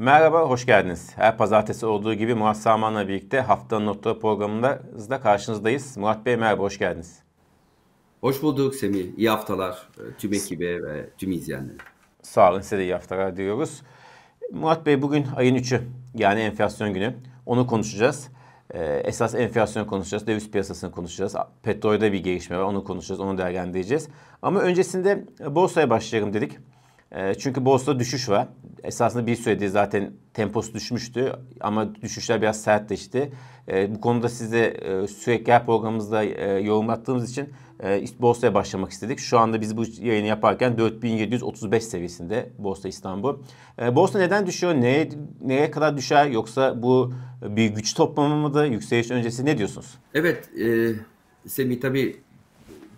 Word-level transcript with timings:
Merhaba, 0.00 0.42
hoş 0.42 0.66
geldiniz. 0.66 1.10
Her 1.16 1.36
pazartesi 1.36 1.86
olduğu 1.86 2.14
gibi 2.14 2.34
Murat 2.34 2.56
Saman'la 2.56 3.08
birlikte 3.08 3.40
haftanın 3.40 3.86
notları 3.86 4.18
programında 4.20 4.82
da 5.10 5.20
karşınızdayız. 5.20 5.96
Murat 5.96 6.26
Bey 6.26 6.36
merhaba, 6.36 6.62
hoş 6.62 6.78
geldiniz. 6.78 7.22
Hoş 8.20 8.42
bulduk 8.42 8.74
Semih. 8.74 9.18
İyi 9.18 9.30
haftalar 9.30 9.88
e, 9.98 10.16
tüm 10.18 10.32
ekibe 10.32 10.82
ve 10.82 11.10
tüm 11.18 11.32
izleyenlere. 11.32 11.76
Sağ 12.22 12.50
olun, 12.50 12.60
size 12.60 12.78
de 12.78 12.82
iyi 12.82 12.92
haftalar 12.92 13.36
diliyoruz. 13.36 13.82
Murat 14.52 14.86
Bey 14.86 15.02
bugün 15.02 15.26
ayın 15.36 15.54
3'ü 15.54 15.80
yani 16.14 16.40
enflasyon 16.40 16.94
günü. 16.94 17.16
Onu 17.46 17.66
konuşacağız. 17.66 18.28
Ee, 18.74 19.02
esas 19.04 19.34
enflasyon 19.34 19.84
konuşacağız, 19.84 20.26
döviz 20.26 20.50
piyasasını 20.50 20.90
konuşacağız. 20.90 21.36
Petrolde 21.62 22.12
bir 22.12 22.24
gelişme 22.24 22.58
var, 22.58 22.62
onu 22.62 22.84
konuşacağız, 22.84 23.20
onu 23.20 23.38
değerlendireceğiz. 23.38 24.08
Ama 24.42 24.60
öncesinde 24.60 25.26
borsaya 25.46 25.90
başlayalım 25.90 26.32
dedik. 26.32 26.58
Ee, 27.12 27.34
çünkü 27.34 27.64
borsada 27.64 27.98
düşüş 27.98 28.28
var. 28.28 28.48
Esasında 28.82 29.26
bir 29.26 29.36
süredir 29.36 29.68
zaten 29.68 30.12
temposu 30.34 30.74
düşmüştü 30.74 31.32
ama 31.60 31.94
düşüşler 31.94 32.42
biraz 32.42 32.62
sertleşti. 32.62 33.32
Ee, 33.68 33.94
bu 33.94 34.00
konuda 34.00 34.28
size 34.28 34.64
e, 34.64 35.06
sürekli 35.06 35.52
her 35.52 35.66
programımızda 35.66 36.24
e, 36.24 36.60
yorumlattığımız 36.60 37.30
için 37.30 37.48
e, 37.84 38.04
borsaya 38.20 38.54
başlamak 38.54 38.90
istedik. 38.90 39.18
Şu 39.18 39.38
anda 39.38 39.60
biz 39.60 39.76
bu 39.76 39.84
yayını 40.00 40.26
yaparken 40.26 40.78
4735 40.78 41.84
seviyesinde 41.84 42.50
Borsa 42.58 42.88
İstanbul. 42.88 43.36
Borsa 43.92 44.18
neden 44.18 44.46
düşüyor? 44.46 44.74
Neye, 44.74 45.08
neye 45.40 45.70
kadar 45.70 45.96
düşer? 45.96 46.26
Yoksa 46.26 46.82
bu 46.82 47.12
bir 47.42 47.66
güç 47.66 47.94
toplamı 47.94 48.36
mıdır? 48.36 48.64
Yükseliş 48.64 49.10
öncesi 49.10 49.44
ne 49.44 49.58
diyorsunuz? 49.58 49.98
Evet 50.14 50.48
e, 50.60 50.92
Semih 51.46 51.80
tabii 51.80 52.16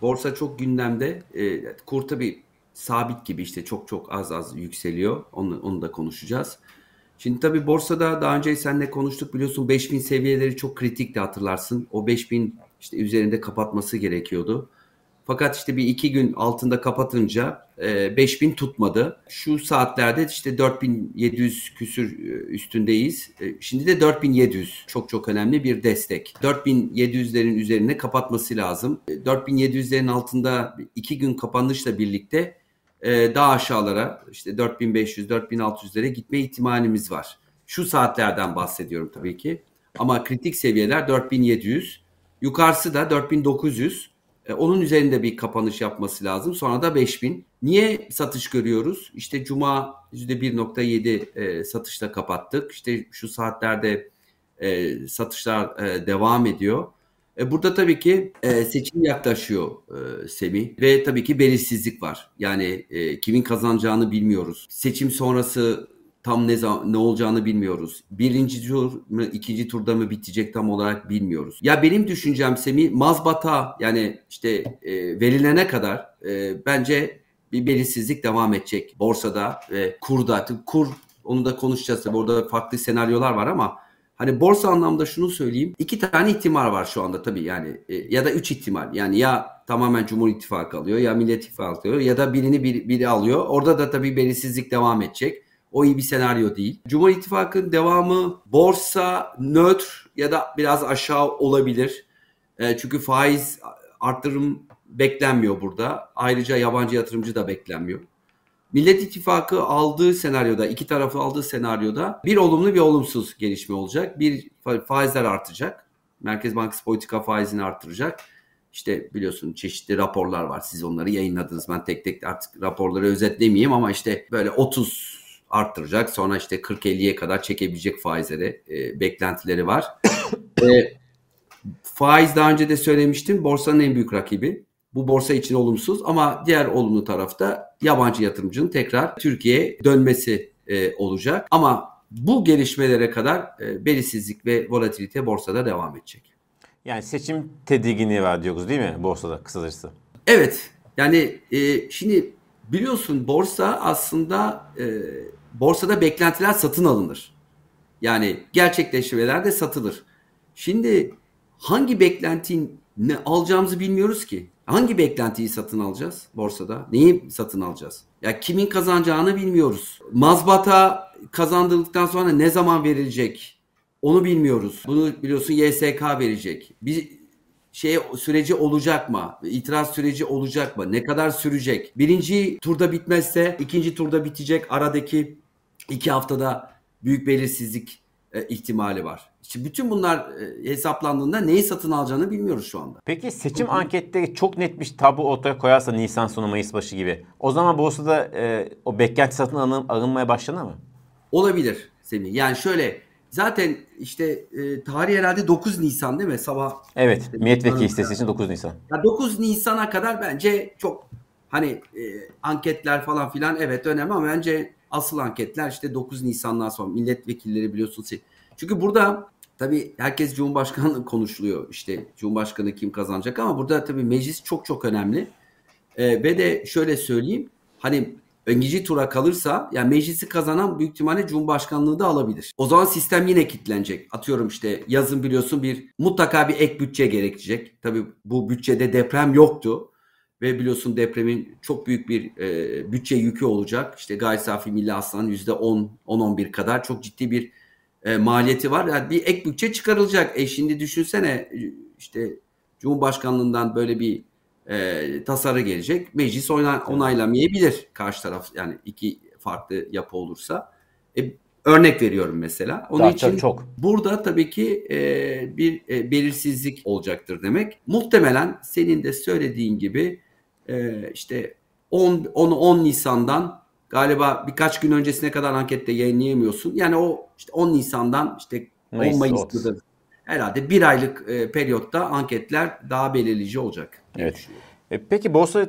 borsa 0.03 0.35
çok 0.35 0.59
gündemde. 0.59 1.23
E, 1.35 1.63
kur 1.87 2.09
tabii 2.09 2.43
sabit 2.75 3.27
gibi 3.27 3.43
işte 3.43 3.65
çok 3.65 3.89
çok 3.89 4.13
az 4.13 4.33
az 4.33 4.57
yükseliyor. 4.57 5.25
Onu, 5.33 5.61
onu 5.63 5.83
da 5.83 5.93
konuşacağız. 5.93 6.59
Şimdi 7.19 7.41
tabii 7.41 7.67
borsada 7.67 8.23
daha 8.23 8.37
önce 8.37 8.57
seninle 8.57 8.91
konuştuk 8.91 9.35
biliyorsun 9.35 9.69
5000 9.69 9.99
seviyeleri 9.99 10.57
çok 10.57 10.77
kritikti 10.77 11.21
hatırlarsın. 11.21 11.87
O 11.91 12.07
5000 12.07 12.57
işte 12.81 12.97
üzerinde 12.97 13.41
kapatması 13.41 13.97
gerekiyordu. 13.97 14.69
Fakat 15.27 15.57
işte 15.57 15.77
bir 15.77 15.87
iki 15.87 16.13
gün 16.13 16.33
altında 16.33 16.81
kapatınca 16.81 17.67
e, 17.83 18.17
5000 18.17 18.53
tutmadı. 18.53 19.21
Şu 19.29 19.59
saatlerde 19.59 20.27
işte 20.31 20.59
4700 20.59 21.75
küsür 21.75 22.19
e, 22.19 22.33
üstündeyiz. 22.33 23.31
E, 23.41 23.55
şimdi 23.61 23.87
de 23.87 24.01
4700 24.01 24.85
çok 24.87 25.09
çok 25.09 25.29
önemli 25.29 25.65
bir 25.65 25.83
destek. 25.83 26.35
4700'lerin 26.43 27.55
üzerine 27.55 27.97
kapatması 27.97 28.57
lazım. 28.57 29.01
E, 29.09 29.13
4700'lerin 29.13 30.11
altında 30.11 30.77
iki 30.97 31.19
gün 31.19 31.35
kapanışla 31.35 31.99
birlikte 31.99 32.62
e, 33.03 33.35
daha 33.35 33.53
aşağılara 33.53 34.25
işte 34.31 34.51
4500-4600'lere 34.51 36.07
gitme 36.07 36.39
ihtimalimiz 36.39 37.11
var. 37.11 37.39
Şu 37.67 37.85
saatlerden 37.85 38.57
bahsediyorum 38.57 39.11
tabii 39.15 39.37
ki. 39.37 39.63
Ama 39.99 40.25
kritik 40.25 40.57
seviyeler 40.57 41.09
4700. 41.09 42.03
Yukarısı 42.41 42.95
da 42.95 43.11
4900. 43.11 44.11
E, 44.47 44.53
onun 44.53 44.81
üzerinde 44.81 45.23
bir 45.23 45.37
kapanış 45.37 45.81
yapması 45.81 46.25
lazım. 46.25 46.55
Sonra 46.55 46.83
da 46.83 46.95
5000. 46.95 47.47
Niye 47.63 48.09
satış 48.11 48.51
görüyoruz? 48.51 49.13
İşte 49.15 49.45
Cuma 49.45 49.95
%1.7 50.13 51.39
e, 51.41 51.65
satışla 51.65 52.13
kapattık. 52.13 52.73
İşte 52.73 53.07
şu 53.11 53.29
saatlerde 53.29 54.13
satışlar 55.09 55.79
devam 56.07 56.47
ediyor. 56.47 56.87
E, 57.39 57.51
burada 57.51 57.75
tabii 57.75 57.99
ki 58.01 58.33
e, 58.43 58.65
seçim 58.65 59.05
yaklaşıyor 59.05 59.71
e, 59.91 60.29
Semih 60.29 60.81
ve 60.81 61.05
tabii 61.05 61.25
ki 61.25 61.39
belirsizlik 61.39 62.03
var. 62.03 62.31
Yani 62.39 62.87
e, 62.91 63.21
kimin 63.21 63.43
kazanacağını 63.43 64.11
bilmiyoruz. 64.11 64.67
Seçim 64.71 65.11
sonrası 65.11 65.89
tam 66.23 66.49
ne 66.49 66.57
ne 66.87 66.97
olacağını 66.97 67.45
bilmiyoruz. 67.45 68.05
Birinci 68.11 68.69
tur 68.69 68.93
mu 69.11 69.23
ikinci 69.23 69.69
turda 69.69 69.95
mı 69.95 70.11
bitecek 70.11 70.55
tam 70.55 70.71
olarak 70.71 71.09
bilmiyoruz. 71.09 71.59
Ya 71.63 71.83
benim 71.83 72.09
düşüncem 72.09 72.57
Semih 72.57 72.91
mazbata 72.91 73.77
yani 73.81 74.21
işte 74.31 74.79
e, 74.83 75.21
verilene 75.21 75.67
kadar 75.67 76.07
e, 76.25 76.67
bence 76.67 77.23
bir 77.53 77.67
belirsizlik 77.67 78.25
devam 78.25 78.55
edecek 78.55 78.97
borsada 78.99 79.61
ve 79.71 79.99
kurda. 80.01 80.47
Kur 80.67 80.89
onu 81.25 81.45
da 81.45 81.57
konuşacağız 81.57 82.03
tabii 82.03 82.17
orada 82.17 82.49
farklı 82.49 82.79
senaryolar 82.79 83.33
var 83.33 83.47
ama 83.47 83.82
Hani 84.23 84.41
borsa 84.41 84.69
anlamda 84.69 85.07
şunu 85.07 85.29
söyleyeyim. 85.29 85.75
iki 85.79 85.99
tane 85.99 86.31
ihtimal 86.31 86.73
var 86.73 86.85
şu 86.85 87.03
anda 87.03 87.23
tabii 87.23 87.43
yani 87.43 87.81
e, 87.89 87.95
ya 87.95 88.25
da 88.25 88.33
üç 88.33 88.51
ihtimal. 88.51 88.95
Yani 88.95 89.19
ya 89.19 89.65
tamamen 89.67 90.07
Cumhur 90.07 90.29
İttifakı 90.29 90.79
alıyor 90.79 90.99
ya 90.99 91.15
Millet 91.15 91.45
İttifakı 91.45 91.89
alıyor 91.89 92.01
ya 92.01 92.17
da 92.17 92.33
birini 92.33 92.65
bir, 92.65 92.89
biri 92.89 93.09
alıyor. 93.09 93.47
Orada 93.49 93.79
da 93.79 93.91
tabii 93.91 94.17
belirsizlik 94.17 94.71
devam 94.71 95.03
edecek. 95.03 95.43
O 95.73 95.85
iyi 95.85 95.97
bir 95.97 96.03
senaryo 96.03 96.57
değil. 96.57 96.81
Cumhur 96.89 97.09
İttifakı'nın 97.09 97.73
devamı 97.73 98.41
borsa 98.47 99.37
nötr 99.39 100.11
ya 100.17 100.33
da 100.33 100.47
biraz 100.57 100.85
aşağı 100.85 101.29
olabilir. 101.29 102.07
E, 102.59 102.77
çünkü 102.77 102.99
faiz 102.99 103.59
arttırım 104.01 104.63
beklenmiyor 104.87 105.61
burada. 105.61 106.13
Ayrıca 106.17 106.57
yabancı 106.57 106.97
yatırımcı 106.97 107.35
da 107.35 107.49
beklenmiyor. 107.49 108.01
Millet 108.73 109.03
İttifakı 109.03 109.63
aldığı 109.63 110.15
senaryoda, 110.15 110.67
iki 110.67 110.87
tarafı 110.87 111.19
aldığı 111.19 111.43
senaryoda 111.43 112.21
bir 112.25 112.37
olumlu 112.37 112.75
bir 112.75 112.81
olumsuz 112.81 113.37
gelişme 113.39 113.75
olacak. 113.75 114.19
Bir 114.19 114.51
faizler 114.89 115.25
artacak. 115.25 115.87
Merkez 116.21 116.57
Bankası 116.57 116.85
politika 116.85 117.21
faizini 117.21 117.63
artıracak. 117.63 118.21
İşte 118.73 119.15
biliyorsun 119.15 119.53
çeşitli 119.53 119.99
raporlar 119.99 120.45
var. 120.45 120.61
Siz 120.61 120.85
onları 120.85 121.11
yayınladınız. 121.11 121.69
Ben 121.69 121.85
tek 121.85 122.05
tek 122.05 122.25
artık 122.25 122.63
raporları 122.63 123.07
özetlemeyeyim 123.07 123.73
ama 123.73 123.91
işte 123.91 124.27
böyle 124.31 124.51
30 124.51 125.23
arttıracak. 125.51 126.11
Sonra 126.11 126.37
işte 126.37 126.57
40-50'ye 126.57 127.15
kadar 127.15 127.43
çekebilecek 127.43 128.01
faizleri 128.01 128.63
e, 128.71 129.01
beklentileri 129.01 129.67
var. 129.67 129.85
e, 130.63 130.97
faiz 131.83 132.37
daha 132.37 132.51
önce 132.53 132.69
de 132.69 132.77
söylemiştim. 132.77 133.45
Borsanın 133.45 133.81
en 133.81 133.95
büyük 133.95 134.13
rakibi. 134.13 134.65
Bu 134.95 135.09
borsa 135.09 135.35
için 135.35 135.55
olumsuz 135.55 136.01
ama 136.05 136.43
diğer 136.47 136.67
olumlu 136.67 137.05
tarafta 137.05 137.77
yabancı 137.83 138.23
yatırımcının 138.23 138.69
tekrar 138.69 139.17
Türkiye'ye 139.17 139.79
dönmesi 139.85 140.53
e, 140.67 140.95
olacak. 140.95 141.47
Ama 141.51 141.93
bu 142.11 142.45
gelişmelere 142.45 143.11
kadar 143.11 143.51
e, 143.61 143.85
belirsizlik 143.85 144.47
ve 144.47 144.71
volatilite 144.71 145.27
borsada 145.27 145.67
devam 145.67 145.97
edecek. 145.97 146.33
Yani 146.85 147.03
seçim 147.03 147.53
tedirginliği 147.67 148.23
var 148.23 148.43
diyoruz 148.43 148.69
değil 148.69 148.81
mi 148.81 148.97
borsada 148.99 149.43
kısacası? 149.43 149.91
Evet. 150.27 150.71
Yani 150.97 151.39
e, 151.53 151.91
şimdi 151.91 152.33
biliyorsun 152.69 153.27
borsa 153.27 153.79
aslında 153.83 154.67
e, 154.79 154.85
borsada 155.55 156.01
beklentiler 156.01 156.53
satın 156.53 156.85
alınır. 156.85 157.35
Yani 158.03 158.41
gerçekleşmeler 158.53 159.45
de 159.45 159.53
satılır. 159.53 160.03
Şimdi 160.55 161.15
hangi 161.59 162.01
beklentiyi 162.01 162.71
ne 162.97 163.17
alacağımızı 163.27 163.81
bilmiyoruz 163.81 164.27
ki. 164.27 164.51
Hangi 164.67 164.99
beklentiyi 164.99 165.49
satın 165.49 165.81
alacağız 165.81 166.27
borsada? 166.37 166.87
Neyi 166.93 167.31
satın 167.31 167.61
alacağız? 167.61 168.05
Ya 168.23 168.41
kimin 168.41 168.67
kazanacağını 168.67 169.37
bilmiyoruz. 169.37 170.01
Mazbata 170.13 171.09
kazandırdıktan 171.31 172.07
sonra 172.07 172.29
ne 172.29 172.51
zaman 172.51 172.85
verilecek? 172.85 173.59
Onu 174.03 174.25
bilmiyoruz. 174.25 174.83
Bunu 174.87 175.23
biliyorsun 175.23 175.55
YSK 175.55 176.03
verecek. 176.03 176.75
Bir 176.83 177.09
şey 177.73 177.99
süreci 178.19 178.55
olacak 178.55 179.11
mı? 179.11 179.39
İtiraz 179.43 179.91
süreci 179.91 180.25
olacak 180.25 180.77
mı? 180.77 180.93
Ne 180.93 181.05
kadar 181.05 181.31
sürecek? 181.31 181.93
Birinci 181.99 182.59
turda 182.63 182.93
bitmezse 182.93 183.57
ikinci 183.61 183.95
turda 183.95 184.25
bitecek. 184.25 184.65
Aradaki 184.71 185.39
iki 185.91 186.11
haftada 186.11 186.73
büyük 187.05 187.27
belirsizlik 187.27 188.03
e, 188.33 188.49
ihtimali 188.49 189.05
var. 189.05 189.32
İşte 189.43 189.65
bütün 189.65 189.91
bunlar 189.91 190.19
e, 190.19 190.71
hesaplandığında 190.71 191.41
neyi 191.41 191.63
satın 191.63 191.91
alacağını 191.91 192.31
bilmiyoruz 192.31 192.67
şu 192.67 192.81
anda. 192.81 192.99
Peki 193.05 193.31
seçim 193.31 193.67
Hı-hı. 193.67 193.77
ankette 193.77 194.35
çok 194.35 194.59
net 194.59 194.81
bir 194.81 194.95
tablo 194.99 195.23
ortaya 195.23 195.59
koyarsa 195.59 195.93
Nisan 195.93 196.27
sonu 196.27 196.49
Mayıs 196.49 196.73
başı 196.73 196.97
gibi. 196.97 197.27
O 197.41 197.53
zaman 197.53 197.79
borsada 197.79 198.25
e, 198.25 198.69
o 198.85 198.99
beklenti 198.99 199.37
satın 199.37 199.57
alın, 199.57 199.89
alınmaya 199.89 200.29
başlanır 200.29 200.63
mı? 200.63 200.75
Olabilir 201.33 201.91
Semih. 202.03 202.35
Yani 202.35 202.57
şöyle 202.57 203.01
zaten 203.31 203.77
işte 203.99 204.25
e, 204.53 204.85
tarih 204.85 205.19
herhalde 205.19 205.49
9 205.49 205.79
Nisan 205.81 206.19
değil 206.19 206.31
mi? 206.31 206.39
Sabah. 206.39 206.75
Evet. 206.97 207.23
Işte, 207.23 207.37
milletvekili 207.39 207.85
listesi 207.85 208.15
için 208.15 208.27
9 208.27 208.49
Nisan. 208.49 208.73
Ya 208.91 209.03
9 209.05 209.39
Nisan'a 209.39 209.91
kadar 209.91 210.21
bence 210.21 210.75
çok 210.79 211.07
hani 211.49 211.69
e, 211.71 212.03
anketler 212.43 213.03
falan 213.03 213.31
filan 213.31 213.57
evet 213.61 213.87
önemli 213.87 214.13
ama 214.13 214.27
bence 214.27 214.73
asıl 214.91 215.19
anketler 215.19 215.71
işte 215.71 215.95
9 215.95 216.23
Nisan'dan 216.23 216.69
sonra 216.69 216.89
milletvekilleri 216.89 217.73
biliyorsun. 217.73 218.03
Çünkü 218.63 218.81
burada 218.81 219.29
tabii 219.59 219.95
herkes 219.97 220.35
Cumhurbaşkanı 220.35 221.05
konuşuluyor. 221.05 221.71
İşte 221.71 222.07
Cumhurbaşkanı 222.17 222.75
kim 222.75 222.93
kazanacak 222.93 223.39
ama 223.39 223.59
burada 223.59 223.85
tabii 223.85 224.05
meclis 224.05 224.45
çok 224.45 224.67
çok 224.67 224.85
önemli. 224.85 225.31
Ee, 225.97 226.23
ve 226.23 226.39
de 226.39 226.67
şöyle 226.67 226.97
söyleyeyim. 226.97 227.51
Hani 227.79 228.15
ikinci 228.47 228.85
tura 228.85 229.09
kalırsa 229.09 229.71
yani 229.73 229.89
meclisi 229.89 230.29
kazanan 230.29 230.79
büyük 230.79 230.93
ihtimalle 230.93 231.27
Cumhurbaşkanlığı 231.27 231.99
da 231.99 232.07
alabilir. 232.07 232.53
O 232.57 232.67
zaman 232.67 232.85
sistem 232.85 233.27
yine 233.27 233.49
kilitlenecek. 233.49 234.09
Atıyorum 234.15 234.49
işte 234.49 234.85
yazın 234.89 235.23
biliyorsun 235.23 235.63
bir 235.63 235.89
mutlaka 235.99 236.49
bir 236.49 236.55
ek 236.55 236.81
bütçe 236.81 237.07
gerekecek. 237.07 237.83
Tabii 237.83 238.07
bu 238.25 238.51
bütçede 238.51 238.93
deprem 238.93 239.35
yoktu. 239.35 239.89
ve 240.43 240.59
biliyorsun 240.59 240.97
depremin 240.97 241.57
çok 241.63 241.87
büyük 241.87 242.09
bir 242.09 242.37
e, 242.37 242.93
bütçe 242.93 243.17
yükü 243.17 243.45
olacak. 243.45 243.99
İşte 243.99 244.17
gayri 244.17 244.41
safi 244.41 244.73
milli 244.73 244.93
hasılanın 244.93 245.31
%10 245.31 245.89
10-11 246.07 246.51
kadar 246.51 246.85
çok 246.85 247.03
ciddi 247.03 247.31
bir 247.31 247.62
e, 248.05 248.17
maliyeti 248.17 248.71
var. 248.71 248.87
Yani 248.87 249.11
bir 249.11 249.27
ek 249.27 249.45
bütçe 249.45 249.73
çıkarılacak. 249.73 250.41
E 250.41 250.47
şimdi 250.47 250.81
düşünsene 250.81 251.49
işte 251.99 252.37
Cumhurbaşkanlığından 252.79 253.75
böyle 253.75 254.01
bir 254.01 254.25
e, 254.67 255.25
tasarı 255.25 255.61
gelecek. 255.61 256.15
Meclis 256.15 256.51
ona, 256.51 256.85
onaylamayabilir 256.87 257.87
karşı 257.93 258.23
taraf 258.23 258.49
yani 258.55 258.79
iki 258.85 259.19
farklı 259.39 259.89
yapı 259.91 260.17
olursa. 260.17 260.73
E, 261.19 261.33
örnek 261.65 262.03
veriyorum 262.03 262.39
mesela. 262.39 262.87
Onun 262.91 263.11
Zaten 263.11 263.29
için 263.29 263.39
çok. 263.39 263.65
burada 263.79 264.23
tabii 264.23 264.51
ki 264.51 264.87
e, 264.91 265.57
bir 265.57 265.83
e, 265.89 266.11
belirsizlik 266.11 266.83
olacaktır 266.85 267.43
demek. 267.43 267.79
Muhtemelen 267.87 268.59
senin 268.63 269.03
de 269.03 269.13
söylediğin 269.13 269.79
gibi 269.79 270.21
e, 270.69 271.11
işte 271.15 271.55
10, 271.91 272.27
10, 272.35 272.51
10 272.51 272.85
Nisan'dan 272.85 273.62
galiba 273.93 274.45
birkaç 274.47 274.81
gün 274.81 274.93
öncesine 274.93 275.31
kadar 275.31 275.53
ankette 275.53 275.93
yayınlayamıyorsun. 275.93 276.75
Yani 276.75 276.97
o 276.97 277.27
işte 277.39 277.53
10 277.53 277.73
Nisan'dan 277.73 278.37
işte 278.39 278.67
Mayıs, 278.93 279.15
10 279.15 279.19
Mayıs'ta 279.19 279.71
herhalde 280.25 280.71
bir 280.71 280.83
aylık 280.83 281.25
e, 281.29 281.53
periyotta 281.53 282.07
anketler 282.07 282.79
daha 282.91 283.15
belirleyici 283.15 283.59
olacak. 283.59 284.03
Evet. 284.19 284.49
E, 284.91 284.99
peki 284.99 285.35
borsa 285.35 285.67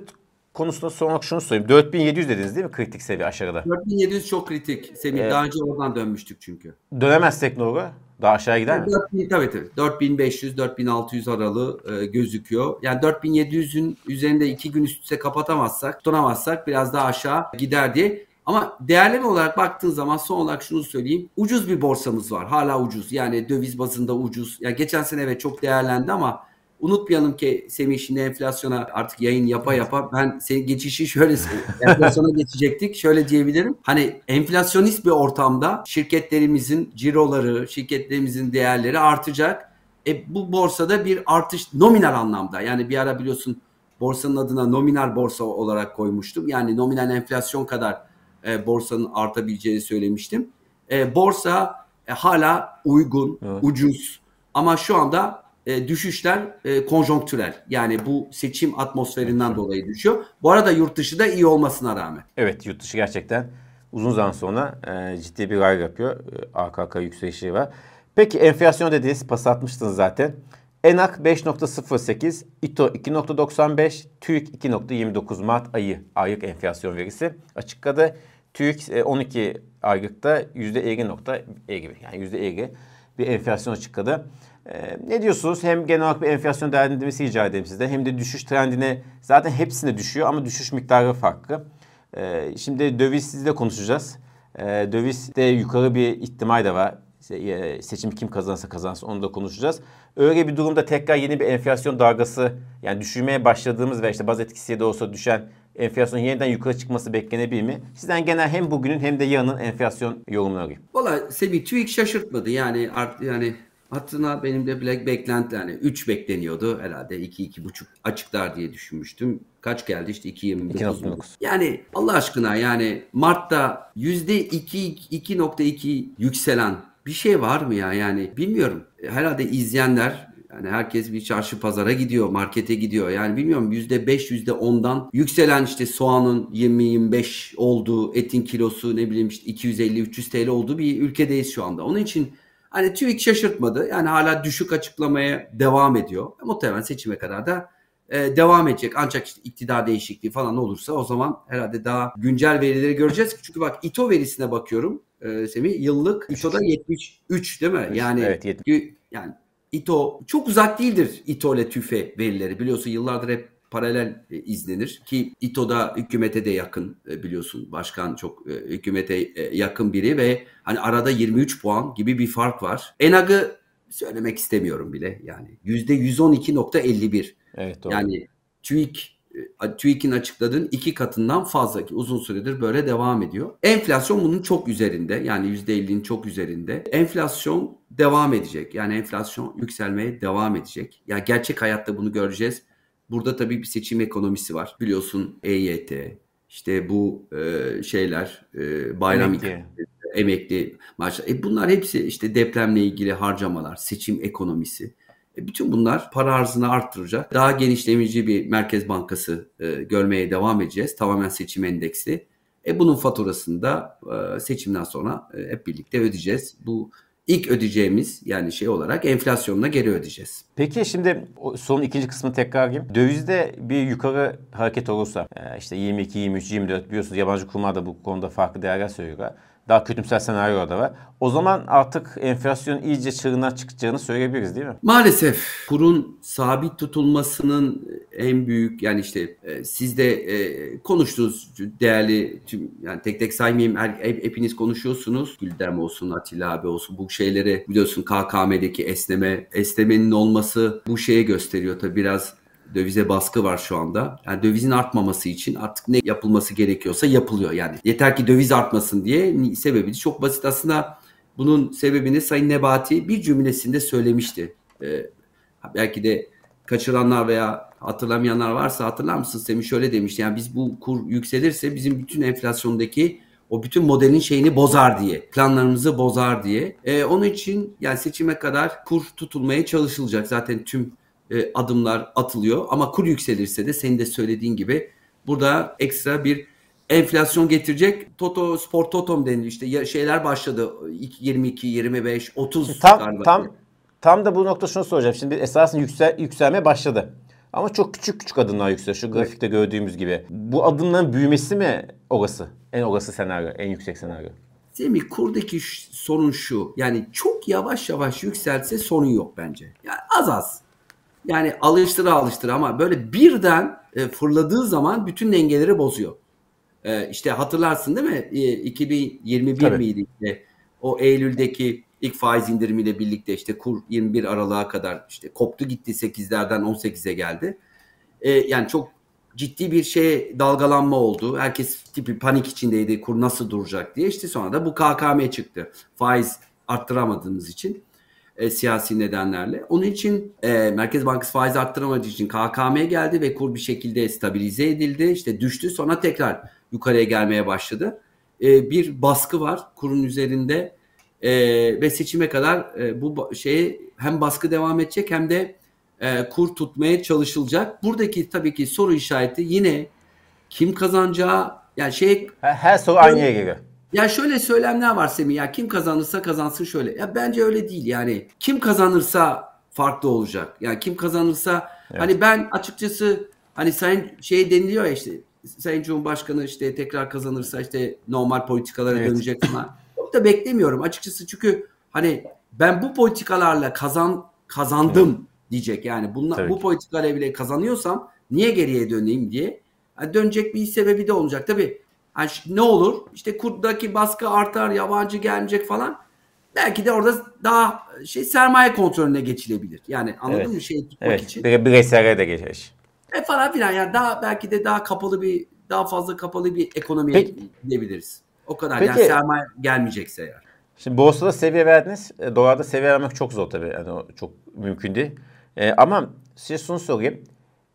konusunda 0.54 0.90
son 0.90 1.08
olarak 1.08 1.24
şunu 1.24 1.42
sorayım. 1.42 1.70
4700 1.70 2.30
dediniz 2.30 2.56
değil 2.56 2.66
mi 2.66 2.72
kritik 2.72 3.02
seviye 3.02 3.28
aşağıda? 3.28 3.64
4700 3.66 4.28
çok 4.28 4.48
kritik. 4.48 4.98
Semih 4.98 5.22
ee, 5.22 5.30
daha 5.30 5.46
önce 5.46 5.64
oradan 5.64 5.96
dönmüştük 5.96 6.42
çünkü. 6.42 6.76
Dönemezsek 7.02 7.58
ne 7.58 7.64
olur? 7.64 7.82
Daha 8.24 8.34
aşağı 8.34 8.60
gider 8.60 8.80
mi? 8.80 8.92
4000, 8.92 9.30
tabii 9.30 9.50
tabii. 9.50 9.68
4500 9.78 10.58
4600 10.58 11.28
aralığı 11.28 11.80
e, 11.92 12.06
gözüküyor. 12.06 12.76
Yani 12.82 13.00
4700'ün 13.00 13.98
üzerinde 14.08 14.48
iki 14.48 14.72
gün 14.72 14.84
üst 14.84 15.04
üste 15.04 15.20
kapatamazsak, 15.20 15.98
tutunamazsak 15.98 16.68
biraz 16.68 16.94
daha 16.94 17.06
aşağı 17.06 17.46
gider 17.58 17.96
diye. 17.96 18.26
Ama 18.46 18.78
değerleme 18.82 19.26
olarak 19.26 19.58
baktığın 19.58 19.90
zaman 19.90 20.18
son 20.18 20.40
olarak 20.40 20.64
şunu 20.64 20.84
söyleyeyim. 20.84 21.30
Ucuz 21.38 21.70
bir 21.70 21.82
borsamız 21.82 22.32
var. 22.32 22.48
Hala 22.48 22.82
ucuz. 22.82 23.12
Yani 23.12 23.50
döviz 23.50 23.80
bazında 23.80 24.16
ucuz. 24.16 24.58
Yani 24.62 24.76
geçen 24.76 25.04
sene 25.04 25.22
evet 25.22 25.42
çok 25.42 25.62
değerlendi 25.62 26.12
ama 26.12 26.44
unutmayalım 26.84 27.38
ki 27.38 27.68
Semih 27.70 28.00
şimdi 28.00 28.20
enflasyona 28.20 28.88
artık 28.94 29.22
yayın 29.22 29.48
yapa 29.48 29.74
yapa 29.74 30.10
ben 30.14 30.40
senin 30.40 30.68
geçişi 30.68 31.08
şöyle 31.08 31.36
enflasyona 31.82 32.30
geçecektik. 32.36 32.96
Şöyle 32.96 33.28
diyebilirim. 33.28 33.78
Hani 33.82 34.22
enflasyonist 34.28 35.06
bir 35.06 35.12
ortamda 35.12 35.84
şirketlerimizin 35.88 36.92
ciroları, 36.96 37.68
şirketlerimizin 37.68 38.54
değerleri 38.54 39.00
artacak. 39.00 39.72
E, 40.08 40.34
bu 40.34 40.52
borsada 40.52 41.06
bir 41.06 41.24
artış 41.26 41.74
nominal 41.74 42.14
anlamda. 42.14 42.62
Yani 42.62 42.90
bir 42.90 42.98
ara 42.98 43.20
biliyorsun 43.20 43.62
borsanın 44.00 44.36
adına 44.36 44.68
nominal 44.68 45.16
borsa 45.16 45.44
olarak 45.44 45.96
koymuştum. 45.96 46.48
Yani 46.48 46.78
nominal 46.78 47.12
enflasyon 47.12 47.66
kadar 47.66 48.02
e, 48.48 48.66
borsanın 48.66 49.10
artabileceğini 49.14 49.82
söylemiştim. 49.82 50.48
E, 50.92 51.16
borsa 51.16 51.86
e, 52.08 52.12
hala 52.12 52.82
uygun, 52.86 53.40
evet. 53.46 53.64
ucuz 53.64 54.20
ama 54.54 54.78
şu 54.78 54.96
anda 54.96 55.43
e, 55.68 55.88
düşüşler 55.88 56.42
e, 56.66 56.86
konjonktürel. 56.86 57.54
Yani 57.70 58.06
bu 58.06 58.28
seçim 58.32 58.80
atmosferinden 58.80 59.56
dolayı 59.56 59.86
düşüyor. 59.86 60.26
Bu 60.42 60.52
arada 60.52 60.72
yurt 60.72 60.98
dışı 60.98 61.20
da 61.20 61.28
iyi 61.28 61.46
olmasına 61.46 61.96
rağmen. 61.96 62.24
Evet 62.38 62.66
yurt 62.66 62.82
dışı 62.82 62.98
gerçekten 62.98 63.48
uzun 63.92 64.12
zaman 64.12 64.32
sonra 64.32 64.80
e, 64.88 65.18
ciddi 65.18 65.50
bir 65.50 65.60
ray 65.60 65.80
yapıyor. 65.80 66.20
E, 66.20 66.50
AKK 66.54 66.96
yükselişi 66.96 67.54
var. 67.54 67.70
Peki 68.16 68.40
enflasyon 68.40 68.92
dediğiniz 68.92 69.28
pas 69.28 69.48
atmıştınız 69.48 69.96
zaten. 69.96 70.36
ENAK 70.84 71.18
5.08, 71.18 72.46
İTO 72.62 72.88
2.95, 72.88 74.06
TÜİK 74.22 74.66
2.29 74.66 75.44
Mart 75.44 75.76
ayı 75.76 76.04
aylık 76.16 76.44
enflasyon 76.44 76.96
verisi 76.96 77.36
açıkladı. 77.56 78.18
TÜİK 78.54 78.90
12 79.06 79.42
e, 79.42 79.54
aylıkta 79.82 80.42
%50.50 80.42 81.78
gibi 81.78 81.96
yani 82.04 82.26
%50 82.26 82.70
bir 83.18 83.28
enflasyon 83.28 83.74
açıkladı. 83.74 84.26
Ee, 84.66 84.98
ne 85.08 85.22
diyorsunuz? 85.22 85.64
Hem 85.64 85.86
genel 85.86 86.02
olarak 86.02 86.22
bir 86.22 86.28
enflasyon 86.28 86.72
değerlendirmesi 86.72 87.24
rica 87.24 87.46
edeyim 87.46 87.66
sizden. 87.66 87.90
Hem 87.90 88.06
de 88.06 88.18
düşüş 88.18 88.44
trendine 88.44 89.02
zaten 89.22 89.52
hepsinde 89.52 89.98
düşüyor 89.98 90.28
ama 90.28 90.46
düşüş 90.46 90.72
miktarı 90.72 91.14
farklı. 91.14 91.66
Ee, 92.18 92.54
şimdi 92.58 93.00
dövizle 93.00 93.56
konuşacağız. 93.56 94.18
Ee, 94.60 94.90
dövizde 94.92 95.42
yukarı 95.42 95.96
bir 95.96 96.22
ihtimal 96.22 96.66
de 96.66 96.74
var. 96.74 96.96
E, 97.32 97.82
seçim 97.82 98.12
kim 98.12 98.28
kazanırsa 98.28 98.70
kazansın 98.70 99.08
onu 99.08 99.24
da 99.24 99.32
konuşacağız. 99.32 99.80
Öyle 100.18 100.48
bir 100.48 100.58
durumda 100.58 100.86
tekrar 100.86 101.16
yeni 101.16 101.40
bir 101.40 101.46
enflasyon 101.46 102.00
dalgası 102.00 102.54
yani 102.82 103.02
düşürmeye 103.02 103.46
başladığımız 103.46 104.02
ve 104.02 104.12
işte 104.12 104.28
baz 104.28 104.40
etkisiyle 104.40 104.80
de 104.80 104.84
olsa 104.84 105.14
düşen 105.14 105.50
enflasyon 105.76 106.20
yeniden 106.20 106.46
yukarı 106.46 106.78
çıkması 106.78 107.14
beklenebilir 107.14 107.62
mi? 107.62 107.82
Sizden 107.96 108.26
genel 108.26 108.50
hem 108.50 108.72
bugünün 108.72 109.00
hem 109.00 109.20
de 109.20 109.24
yarının 109.24 109.58
enflasyon 109.58 110.24
yorumunu 110.30 110.60
alayım. 110.60 110.82
Valla 110.94 111.32
Semih 111.32 111.66
TÜİK 111.66 111.90
şaşırtmadı. 111.90 112.50
Yani 112.50 112.90
art, 112.96 113.22
yani 113.22 113.56
Hatırına 113.94 114.44
benim 114.44 114.68
de 114.68 114.82
Black 114.82 115.06
beklenti 115.06 115.56
yani 115.56 115.72
3 115.72 116.08
bekleniyordu 116.08 116.80
herhalde 116.80 117.16
2-2,5 117.16 117.84
açıklar 118.04 118.56
diye 118.56 118.74
düşünmüştüm. 118.74 119.40
Kaç 119.62 119.88
geldi 119.88 120.12
işte 120.12 120.30
2.29. 120.30 121.18
Yani 121.42 121.82
Allah 121.96 122.14
aşkına 122.14 122.56
yani 122.56 123.04
Mart'ta 123.14 123.92
%2.2 123.98 126.06
yükselen 126.18 126.76
bir 127.06 127.12
şey 127.12 127.42
var 127.42 127.62
mı 127.62 127.76
ya 127.76 127.94
yani 127.94 128.32
bilmiyorum. 128.38 128.84
Herhalde 129.10 129.44
izleyenler 129.44 130.34
yani 130.54 130.70
herkes 130.70 131.14
bir 131.14 131.22
çarşı 131.22 131.60
pazara 131.60 131.94
gidiyor, 131.94 132.30
markete 132.30 132.76
gidiyor. 132.76 133.10
Yani 133.10 133.38
bilmiyorum 133.38 133.74
%5, 133.74 134.46
%10'dan 134.46 135.10
yükselen 135.14 135.66
işte 135.66 135.86
soğanın 135.86 136.50
20-25 136.54 137.56
olduğu, 137.58 138.16
etin 138.16 138.42
kilosu 138.42 138.96
ne 138.96 139.10
bileyim 139.10 139.28
işte 139.28 139.52
250-300 139.52 140.30
TL 140.30 140.48
olduğu 140.48 140.78
bir 140.78 141.02
ülkedeyiz 141.02 141.54
şu 141.54 141.64
anda. 141.64 141.84
Onun 141.84 142.00
için 142.00 142.32
Hani 142.74 142.94
TÜİK 142.94 143.22
şaşırtmadı. 143.22 143.88
Yani 143.88 144.10
hala 144.10 144.44
düşük 144.44 144.74
açıklamaya 144.74 145.50
devam 145.54 145.96
ediyor. 145.96 146.32
Muhtemelen 146.44 146.82
seçime 146.82 147.18
kadar 147.18 147.46
da 147.46 147.70
e, 148.10 148.36
devam 148.36 148.68
edecek. 148.68 148.94
Ancak 148.96 149.28
işte 149.28 149.42
iktidar 149.44 149.88
değişikliği 149.88 150.32
falan 150.32 150.58
olursa 150.58 150.94
o 150.94 151.04
zaman 151.04 151.40
herhalde 151.48 151.86
daha 151.86 152.14
güncel 152.18 152.62
verileri 152.62 152.94
göreceğiz. 152.94 153.36
Çünkü 153.42 153.60
bak 153.60 153.80
İTO 153.84 154.10
verisine 154.10 154.52
bakıyorum 154.52 155.02
e, 155.22 155.48
Semih. 155.48 155.82
Yıllık 155.82 156.28
İTO'da 156.30 156.60
73 156.62 157.62
değil 157.62 157.74
mi? 157.74 157.90
Yani 157.94 158.22
evet, 158.22 158.46
70. 158.46 158.84
yani 159.12 159.34
İTO 159.72 160.22
çok 160.28 160.48
uzak 160.48 160.80
değildir 160.80 161.24
İTO 161.26 161.56
ile 161.56 161.70
TÜFE 161.70 162.16
verileri. 162.18 162.60
Biliyorsun 162.60 162.90
yıllardır 162.90 163.30
hep 163.30 163.50
paralel 163.74 164.26
e, 164.32 164.38
izlenir 164.38 165.02
ki 165.06 165.34
İTO'da 165.42 165.94
hükümete 165.98 166.46
de 166.46 166.50
yakın 166.50 166.98
e, 167.10 167.24
biliyorsun 167.24 167.72
başkan 167.72 168.16
çok 168.16 168.48
e, 168.48 168.54
hükümete 168.54 169.16
yakın 169.52 169.94
biri 169.94 170.18
ve 170.18 170.44
hani 170.64 170.80
arada 170.80 171.10
23 171.10 171.62
puan 171.62 171.94
gibi 171.96 172.20
bir 172.20 172.28
fark 172.28 172.64
var. 172.64 172.96
Enag'ı 173.00 173.58
söylemek 173.90 174.38
istemiyorum 174.38 174.94
bile 174.94 175.22
yani 175.24 175.58
%112.51 175.66 177.34
evet, 177.56 177.84
doğru. 177.84 177.94
yani 177.94 178.28
TÜİK 178.64 179.14
TÜİK'in 179.78 180.12
açıkladığın 180.12 180.68
iki 180.72 180.94
katından 180.94 181.44
fazla 181.44 181.86
ki 181.86 181.96
uzun 181.96 182.20
süredir 182.20 182.62
böyle 182.62 182.88
devam 182.88 183.22
ediyor. 183.22 183.52
Enflasyon 183.64 184.24
bunun 184.24 184.42
çok 184.42 184.68
üzerinde 184.68 185.16
yani 185.16 185.48
%50'nin 185.48 186.02
çok 186.02 186.26
üzerinde. 186.26 186.84
Enflasyon 186.92 187.78
devam 187.92 188.34
edecek. 188.34 188.76
Yani 188.76 188.96
enflasyon 188.96 189.56
yükselmeye 189.58 190.22
devam 190.22 190.56
edecek. 190.56 191.04
Ya 191.08 191.18
yani 191.18 191.26
gerçek 191.26 191.62
hayatta 191.62 191.98
bunu 191.98 192.12
göreceğiz. 192.12 192.64
Burada 193.14 193.36
tabii 193.36 193.60
bir 193.60 193.66
seçim 193.66 194.02
ekonomisi 194.02 194.56
var. 194.56 194.76
Biliyorsun 194.82 195.40
EYT, 195.44 195.92
işte 196.50 196.90
bu 196.90 197.28
e, 197.32 197.84
şeyler, 197.84 198.46
e, 198.56 199.00
bayram 199.00 199.34
emekli, 199.34 199.66
emekli 200.16 200.78
maaşlar. 200.98 201.28
E 201.28 201.44
bunlar 201.44 201.70
hepsi 201.70 202.08
işte 202.08 202.36
depremle 202.36 202.84
ilgili 202.84 203.14
harcamalar, 203.14 203.76
seçim 203.76 204.20
ekonomisi. 204.22 204.94
E 205.38 205.48
bütün 205.48 205.72
bunlar 205.72 206.12
para 206.12 206.34
arzını 206.34 206.70
arttıracak. 206.70 207.34
Daha 207.34 207.52
genişleyici 207.52 208.28
bir 208.28 208.48
merkez 208.48 208.90
bankası 208.90 209.50
e, 209.60 209.72
görmeye 209.72 210.32
devam 210.32 210.62
edeceğiz. 210.62 210.96
Tamamen 210.96 211.30
seçim 211.30 211.64
endeksli. 211.64 212.26
E 212.68 212.80
bunun 212.80 212.96
faturasını 212.96 213.62
da 213.62 214.00
e, 214.36 214.40
seçimden 214.40 214.84
sonra 214.84 215.30
e, 215.38 215.52
hep 215.52 215.68
birlikte 215.68 216.00
ödeyeceğiz. 216.00 216.58
Bu 216.66 216.92
ilk 217.28 217.48
ödeyeceğimiz 217.48 218.22
yani 218.26 218.52
şey 218.52 218.70
olarak 218.70 219.06
enflasyonla 219.06 219.68
geri 219.68 219.90
ödeyeceğiz. 219.90 220.46
Peki 220.56 220.86
şimdi 220.86 221.28
son 221.58 221.82
ikinci 221.82 222.08
kısmı 222.08 222.34
tekrar 222.34 222.68
gireyim. 222.68 222.96
Dövizde 222.96 223.56
bir 223.58 223.82
yukarı 223.84 224.40
hareket 224.52 224.90
olursa 224.90 225.28
e, 225.36 225.58
işte 225.58 225.76
22, 225.76 226.20
23, 226.20 226.52
24 226.52 226.88
biliyorsunuz 226.90 227.18
yabancı 227.18 227.48
kurumlar 227.48 227.76
da 227.76 227.86
bu 227.86 228.04
konuda 228.04 228.30
farklı 228.30 228.62
değerler 228.62 228.88
söylüyor 228.88 229.18
daha 229.68 229.84
kötümser 229.84 230.20
senaryo 230.20 230.70
da 230.70 230.78
var. 230.78 230.92
O 231.20 231.30
zaman 231.30 231.64
artık 231.68 232.18
enflasyon 232.20 232.82
iyice 232.82 233.12
çığırına 233.12 233.56
çıkacağını 233.56 234.00
söyleyebiliriz 234.00 234.56
değil 234.56 234.68
mi? 234.68 234.78
Maalesef 234.82 235.66
kurun 235.70 236.18
sabit 236.22 236.78
tutulmasının 236.78 237.88
en 238.12 238.48
büyük 238.48 238.84
yani 238.84 239.02
işte 239.02 239.38
e, 239.44 239.64
siz 239.64 239.98
de 239.98 240.14
e, 240.14 240.80
konuştuğunuz 240.80 241.52
değerli 241.80 242.42
tüm 242.48 242.72
yani 242.82 243.02
tek 243.02 243.20
tek 243.20 243.34
saymayayım 243.34 243.76
her, 243.76 243.90
hep, 243.90 244.24
hepiniz 244.24 244.56
konuşuyorsunuz. 244.56 245.38
Güldem 245.42 245.80
olsun 245.80 246.12
Atilla 246.12 246.52
abi 246.52 246.68
olsun 246.68 246.98
bu 246.98 247.10
şeyleri 247.10 247.66
biliyorsun 247.70 248.02
KKM'deki 248.02 248.84
esneme 248.84 249.48
esnemenin 249.54 250.12
olması 250.12 250.82
bu 250.88 250.98
şeye 250.98 251.24
gösteriyor 251.24 251.80
tabi 251.80 251.96
biraz 251.96 252.43
Dövize 252.76 253.10
baskı 253.10 253.44
var 253.44 253.58
şu 253.58 253.78
anda. 253.78 254.20
Yani 254.26 254.44
dövizin 254.44 254.72
artmaması 254.72 255.30
için 255.30 255.56
artık 255.56 255.88
ne 255.88 256.02
yapılması 256.04 256.54
gerekiyorsa 256.54 257.08
yapılıyor. 257.08 257.52
Yani 257.52 257.78
yeter 257.84 258.16
ki 258.16 258.28
döviz 258.28 258.52
artmasın 258.52 259.06
diye 259.06 259.56
sebebi 259.56 259.96
çok 259.96 260.22
basit. 260.22 260.46
Aslında 260.46 260.98
bunun 261.38 261.72
sebebini 261.72 262.22
Sayın 262.22 262.50
Nebati 262.50 263.08
bir 263.08 263.22
cümlesinde 263.22 263.80
söylemişti. 263.80 264.56
Ee, 264.84 265.10
belki 265.76 266.04
de 266.04 266.30
kaçıranlar 266.66 267.28
veya 267.28 267.70
hatırlamayanlar 267.80 268.52
varsa 268.52 268.86
hatırlar 268.86 269.16
mısınız 269.16 269.46
Semih 269.46 269.66
şöyle 269.66 269.92
demişti. 269.92 270.22
Yani 270.22 270.36
biz 270.36 270.56
bu 270.56 270.80
kur 270.80 271.08
yükselirse 271.08 271.76
bizim 271.76 272.00
bütün 272.00 272.22
enflasyondaki 272.22 273.22
o 273.50 273.64
bütün 273.64 273.84
modelin 273.84 274.20
şeyini 274.20 274.56
bozar 274.56 275.02
diye. 275.02 275.20
Planlarımızı 275.20 275.98
bozar 275.98 276.44
diye. 276.44 276.76
Ee, 276.84 277.04
onun 277.04 277.26
için 277.26 277.76
yani 277.82 277.98
seçime 277.98 278.40
kadar 278.40 278.86
kur 278.86 279.04
tutulmaya 279.18 279.66
çalışılacak. 279.66 280.28
Zaten 280.28 280.64
tüm 280.64 280.94
e, 281.34 281.52
adımlar 281.54 282.12
atılıyor. 282.16 282.66
Ama 282.70 282.92
kur 282.92 283.06
yükselirse 283.06 283.68
de 283.68 283.74
senin 283.74 284.00
de 284.00 284.06
söylediğin 284.06 284.56
gibi 284.56 284.92
burada 285.28 285.76
ekstra 285.80 286.24
bir 286.24 286.48
enflasyon 286.90 287.48
getirecek. 287.48 288.18
Toto 288.18 288.58
Sport 288.58 288.92
Totom 288.92 289.26
deniliyor 289.26 289.46
işte 289.46 289.86
şeyler 289.86 290.24
başladı. 290.24 290.74
22, 291.20 291.68
25, 291.68 292.32
30 292.36 292.80
tam 292.80 293.00
galiba. 293.00 293.24
tam 293.24 293.48
tam 294.02 294.26
da 294.26 294.36
bu 294.36 294.46
nokta 294.46 294.68
şunu 294.68 294.84
soracağım. 294.84 295.16
Şimdi 295.16 295.36
esasında 295.36 295.82
yüksel 295.82 296.20
yükselme 296.20 296.66
başladı. 296.66 297.14
Ama 297.54 297.70
çok 297.70 297.94
küçük 297.94 298.20
küçük 298.20 298.38
adımlar 298.38 298.70
yükseliyor. 298.70 298.96
Şu 298.96 299.12
grafikte 299.12 299.48
gördüğümüz 299.48 299.98
gibi. 299.98 300.26
Bu 300.30 300.66
adımların 300.66 301.14
büyümesi 301.14 301.56
mi 301.56 301.88
orası? 302.10 302.48
En 302.74 302.82
orası 302.82 303.12
senaryo, 303.12 303.50
en 303.50 303.70
yüksek 303.70 303.98
senaryo. 303.98 304.30
Semih 304.72 305.02
kurdaki 305.10 305.60
sorun 305.92 306.32
şu. 306.32 306.74
Yani 306.78 307.06
çok 307.12 307.48
yavaş 307.48 307.90
yavaş 307.90 308.24
yükselse 308.24 308.78
sorun 308.78 309.10
yok 309.10 309.38
bence. 309.38 309.74
Yani 309.84 310.00
az 310.20 310.30
az. 310.30 310.62
Yani 311.26 311.54
alıştıra 311.62 312.14
alıştıra 312.14 312.54
ama 312.54 312.80
böyle 312.80 313.14
birden 313.14 313.78
e, 313.96 314.08
fırladığı 314.08 314.68
zaman 314.68 315.08
bütün 315.08 315.32
dengeleri 315.32 315.78
bozuyor. 315.78 316.16
E, 316.84 317.10
işte 317.10 317.32
hatırlarsın 317.32 317.96
değil 317.96 318.08
mi? 318.08 318.30
E, 318.32 318.52
2021 318.54 319.60
Tabii. 319.60 319.78
miydi 319.78 320.06
işte 320.14 320.44
o 320.82 321.00
Eylül'deki 321.00 321.84
ilk 322.02 322.16
faiz 322.16 322.50
indirimiyle 322.50 323.00
birlikte 323.00 323.34
işte 323.34 323.58
kur 323.58 323.82
21 323.90 324.24
Aralık'a 324.24 324.68
kadar 324.68 325.06
işte 325.10 325.30
koptu 325.34 325.66
gitti 325.66 325.92
8'lerden 325.92 326.62
18'e 326.62 327.14
geldi. 327.14 327.58
E, 328.22 328.32
yani 328.32 328.68
çok 328.68 328.92
ciddi 329.36 329.72
bir 329.72 329.84
şey 329.84 330.40
dalgalanma 330.40 330.96
oldu. 330.96 331.38
Herkes 331.38 331.84
tipi 331.84 332.20
panik 332.20 332.48
içindeydi 332.48 333.02
kur 333.02 333.22
nasıl 333.22 333.50
duracak 333.50 333.96
diye. 333.96 334.08
İşte 334.08 334.28
sonra 334.28 334.54
da 334.54 334.66
bu 334.66 334.76
KKM 334.76 335.30
çıktı. 335.30 335.72
Faiz 335.96 336.40
arttıramadığımız 336.68 337.50
için 337.50 337.84
e, 338.38 338.50
siyasi 338.50 339.00
nedenlerle. 339.00 339.64
Onun 339.70 339.84
için 339.84 340.34
e, 340.44 340.72
Merkez 340.76 341.06
Bankası 341.06 341.32
faiz 341.32 341.58
arttıramadığı 341.58 342.08
için 342.08 342.28
KKM 342.28 342.76
geldi 342.76 343.22
ve 343.22 343.34
kur 343.34 343.56
bir 343.56 343.60
şekilde 343.60 344.10
stabilize 344.10 344.70
edildi. 344.70 345.04
İşte 345.04 345.40
düştü 345.40 345.70
sonra 345.70 346.00
tekrar 346.00 346.42
yukarıya 346.72 347.04
gelmeye 347.04 347.48
başladı. 347.48 348.02
E, 348.42 348.70
bir 348.70 349.02
baskı 349.02 349.42
var 349.42 349.60
kurun 349.76 350.04
üzerinde 350.04 350.76
e, 351.22 351.32
ve 351.82 351.90
seçime 351.90 352.30
kadar 352.30 352.80
e, 352.80 353.02
bu 353.02 353.36
şeyi 353.36 353.90
hem 353.98 354.22
baskı 354.22 354.52
devam 354.52 354.80
edecek 354.80 355.12
hem 355.12 355.30
de 355.30 355.56
e, 356.02 356.30
kur 356.30 356.56
tutmaya 356.56 357.04
çalışılacak. 357.04 357.84
Buradaki 357.84 358.30
tabii 358.30 358.54
ki 358.54 358.68
soru 358.68 358.94
işareti 358.94 359.42
yine 359.42 359.88
kim 360.50 360.74
kazanacağı 360.74 361.52
yani 361.78 361.94
şey 361.94 362.28
her, 362.42 362.54
her 362.54 362.78
soru 362.78 362.98
aynı 362.98 363.20
yere 363.20 363.32
geliyor. 363.32 363.58
Ya 363.94 364.10
şöyle 364.10 364.40
söylemler 364.40 364.96
var 364.96 365.08
Semih 365.08 365.36
ya 365.36 365.52
kim 365.52 365.68
kazanırsa 365.68 366.22
kazansın 366.22 366.66
şöyle. 366.66 366.92
Ya 367.00 367.16
bence 367.16 367.44
öyle 367.44 367.70
değil 367.70 367.86
yani. 367.86 368.28
Kim 368.40 368.60
kazanırsa 368.60 369.54
farklı 369.72 370.10
olacak. 370.10 370.58
Yani 370.62 370.80
kim 370.80 370.96
kazanırsa 370.96 371.70
evet. 371.92 372.02
hani 372.02 372.22
ben 372.22 372.48
açıkçası 372.52 373.30
hani 373.54 373.72
sayın 373.72 374.12
şey 374.22 374.52
deniliyor 374.52 374.86
ya 374.86 374.92
işte 374.92 375.12
Sayın 375.58 375.84
Cumhurbaşkanı 375.84 376.46
işte 376.46 376.76
tekrar 376.76 377.10
kazanırsa 377.10 377.62
işte 377.62 377.96
normal 378.08 378.48
politikalara 378.48 379.00
evet. 379.00 379.10
dönecek 379.10 379.46
falan. 379.46 379.76
Çok 379.96 380.14
da 380.14 380.24
beklemiyorum 380.24 380.82
açıkçası 380.82 381.28
çünkü 381.28 381.68
hani 381.92 382.24
ben 382.54 382.82
bu 382.82 382.94
politikalarla 382.94 383.74
kazan 383.74 384.26
kazandım 384.48 385.10
evet. 385.10 385.52
diyecek. 385.52 385.86
Yani 385.86 386.16
bunlar 386.16 386.50
bu 386.50 386.60
politikalarla 386.60 387.16
bile 387.16 387.34
kazanıyorsam 387.34 388.12
niye 388.32 388.52
geriye 388.52 388.90
döneyim 388.90 389.32
diye. 389.32 389.62
Yani 390.02 390.14
dönecek 390.14 390.56
bir 390.56 390.66
sebebi 390.66 391.08
de 391.08 391.14
olacak. 391.14 391.48
Tabii 391.48 391.82
yani 392.18 392.30
ne 392.48 392.62
olur? 392.62 393.02
İşte 393.14 393.38
kurdaki 393.38 393.94
baskı 393.94 394.30
artar, 394.30 394.70
yabancı 394.70 395.18
gelmeyecek 395.18 395.68
falan. 395.68 396.00
Belki 396.56 396.86
de 396.86 396.92
orada 396.92 397.14
daha 397.44 397.88
şey 398.06 398.24
sermaye 398.24 398.74
kontrolüne 398.74 399.22
geçilebilir. 399.22 399.82
Yani 399.88 400.16
anladın 400.22 400.40
evet. 400.40 400.54
mı? 400.54 400.62
Şey 400.62 400.90
tutmak 400.90 401.10
evet. 401.10 401.24
için. 401.24 401.44
Bir 401.44 401.66
bireyselliğe 401.66 402.18
de 402.18 402.26
geçer. 402.26 402.72
E 403.14 403.24
falan 403.24 403.52
filan 403.52 403.72
yani 403.72 403.94
daha 403.94 404.22
belki 404.22 404.52
de 404.52 404.64
daha 404.64 404.84
kapalı 404.84 405.22
bir 405.22 405.46
daha 405.70 405.86
fazla 405.86 406.18
kapalı 406.18 406.56
bir 406.56 406.70
ekonomiye 406.76 407.20
Peki. 407.20 407.50
gidebiliriz. 407.64 408.22
O 408.48 408.58
kadar 408.58 408.80
Peki. 408.80 409.00
yani 409.00 409.08
sermaye 409.08 409.44
gelmeyecekse 409.62 410.24
eğer. 410.24 410.44
Şimdi 410.78 410.98
borsada 410.98 411.32
seviye 411.32 411.66
verdiniz. 411.66 412.12
E, 412.20 412.36
dolarda 412.36 412.64
seviye 412.64 412.92
vermek 412.92 413.16
çok 413.16 413.34
zor 413.34 413.50
tabii. 413.50 413.70
Yani 413.74 413.92
o 413.92 414.08
çok 414.16 414.32
mümkün 414.56 414.96
değil. 414.96 415.12
E, 415.58 415.72
ama 415.74 416.10
size 416.36 416.64
şunu 416.64 416.80
sorayım. 416.80 417.24